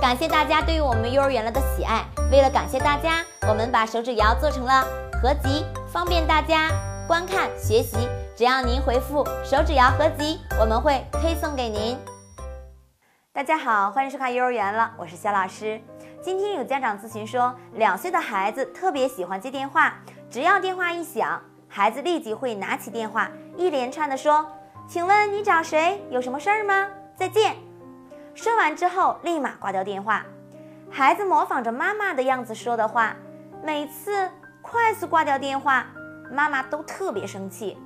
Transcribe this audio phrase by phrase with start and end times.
[0.00, 2.04] 感谢大家对于我们幼儿园了的喜爱。
[2.30, 4.86] 为了感谢大家，我们把手指谣做成了
[5.20, 6.70] 合集，方便大家
[7.08, 8.08] 观看学习。
[8.36, 11.98] 只要您回复“手指谣合集”，我们会推送给您。
[13.32, 15.80] 大家好，欢迎收看幼儿园了，我是肖老师。
[16.22, 19.94] 今天有家长咨询说，两岁的孩子特别喜欢接电话，
[20.30, 24.46] 只要电话一响，孩子立即会拿起电话，一连串的说
[24.88, 26.00] ：“请问你找谁？
[26.08, 26.86] 有什么事儿吗？
[27.16, 27.56] 再见。”
[28.38, 30.24] 说完之后，立马挂掉电话。
[30.88, 33.16] 孩子模仿着妈妈的样子说的话，
[33.64, 34.30] 每次
[34.62, 35.84] 快速挂掉电话，
[36.30, 37.76] 妈妈都特别生气。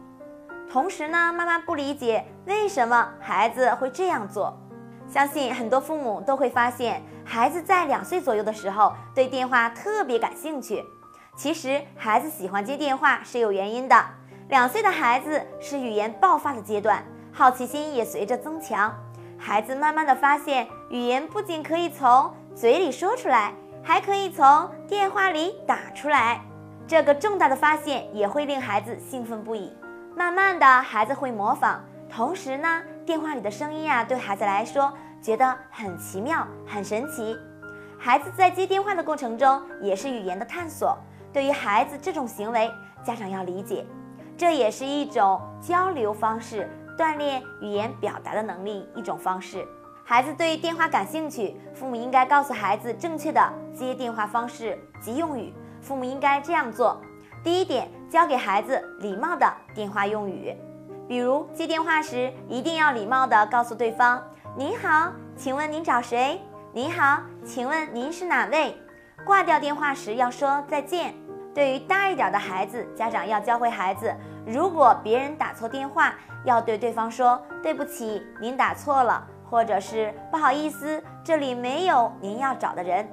[0.71, 4.55] 同时呢，妈妈不理解为什么孩子会这样做。
[5.09, 10.85] 相信很多父母都会发现，孩子在两岁左右的时候对电话特别感兴趣。
[11.35, 14.05] 其实，孩子喜欢接电话是有原因的。
[14.51, 18.95] 两岁的孩子是语言爆发的阶段，好奇心也随着增强。
[19.45, 26.41] 孩子慢慢的发现，语言不仅可以从嘴里说出来，还可以从电话里打出来。
[26.87, 29.73] 这个重大的发现也会令孩子兴奋不已。
[30.15, 37.37] 慢慢的，孩子会模仿，同时呢，电话里的声音啊，对孩子来说觉得很奇妙、很神奇。
[37.99, 40.97] 孩子在接电话的过程中，也是语言的探索。
[41.33, 42.71] 对于孩子这种行为，
[43.05, 43.85] 家长要理解，
[44.37, 46.71] 这也是一种交流方式。
[46.97, 49.67] 锻炼语言表达的能力一种方式。
[50.05, 55.53] 孩子对电话感兴趣，父母应该告诉孩子正确的接电话方式及用语。
[55.81, 57.01] 父母应该这样做：
[57.43, 60.55] 第一点，教给孩子礼貌的电话用语，
[61.09, 64.23] 比如接电话时一定要礼貌的告诉对方
[64.57, 66.41] “您好，请问您找谁？
[66.73, 68.77] 您好，请问您是哪位？”
[69.25, 71.15] 挂掉电话时要说再见。
[71.55, 74.13] 对于大一点的孩子，家长要教会孩子，
[74.47, 83.09] 如果别人打错电话，要对对方说对不起，您打错了，或者是不好意思，这里没有您要找的人。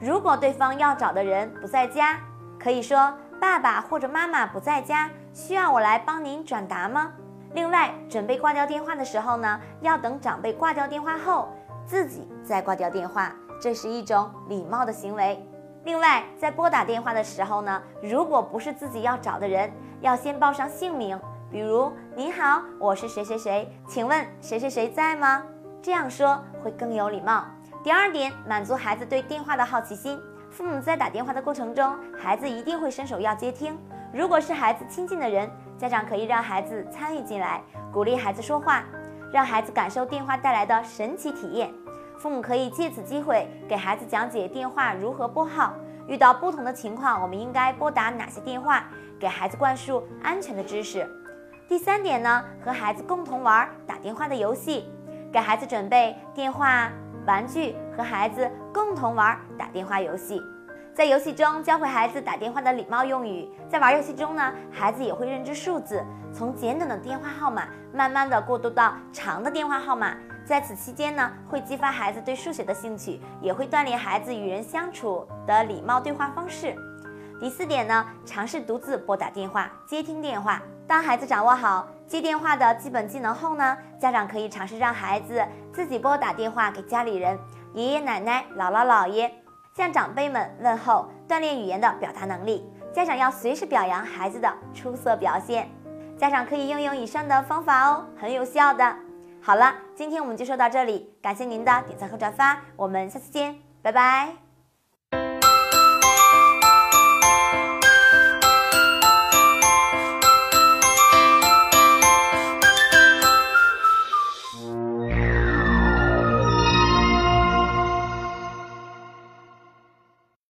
[0.00, 2.20] 如果对方要找的人不在家，
[2.58, 7.12] 可以说爸爸或者妈妈不在家，需要我来帮您转达吗？
[7.54, 11.48] 另外，准备挂掉电话的时候呢，要等长辈挂掉电话后，
[11.84, 15.44] 自己再挂掉电话，这是一种礼貌的行为。
[15.84, 21.18] 另外，在拨打电话的时候呢，如果不是自己要找的人，要先报上姓名，
[21.50, 25.42] 比如“你好，我是谁谁谁，请问谁谁谁在吗？”
[25.82, 27.44] 这样说会更有礼貌。
[27.82, 30.20] 第二点，满足孩子对电话的好奇心。
[30.50, 33.76] 父母在打电话的过程中，孩子一定会伸手要接听。
[34.12, 37.60] 如果是孩子亲近的人，家长可以让孩子参与进来，
[37.92, 38.84] 鼓励孩子说话，
[39.32, 41.72] 让孩子感受电话带来的神奇体验。
[42.18, 45.72] 父母可以借此机会给孩子讲解电话如何拨号，
[46.06, 48.84] 遇到不同的情况，我们应该拨打哪些电话，
[49.18, 51.08] 给孩子灌输安全的知识。
[51.68, 54.88] 第三点呢，和孩子共同玩打电话的游戏，
[55.32, 56.90] 给孩子准备电话
[57.26, 60.42] 玩具，和孩子共同玩打电话游戏。
[60.94, 66.02] 在游戏中教会孩子打电话的礼貌用语，在玩游戏中呢，孩子也会认知数字，
[66.32, 70.16] 从简短的电话号码慢慢的过渡到长的电话号码。
[70.44, 76.74] 在此期间呢，会激发孩子对数学的兴趣，也会锻炼孩子与人相处的礼貌对话方式。
[77.40, 80.60] 第四点呢，尝试独自拨打电话、接听电话。
[80.86, 87.38] 当孩子掌握好接电话的基本技能后呢，家长可以尝试让孩子自己拨打电话给家里人、
[87.74, 89.32] 爷爷奶奶、姥姥姥爷。
[89.74, 92.68] 向长辈们问候，锻炼语言的表达能力。
[92.92, 95.70] 家长要随时表扬孩子的出色表现。
[96.16, 98.96] 家长可以应用以上的方法哦，很有效的。
[99.40, 104.47] 好了，今天我们就说到这里，感谢您的点赞和转发，我们下次见，拜拜。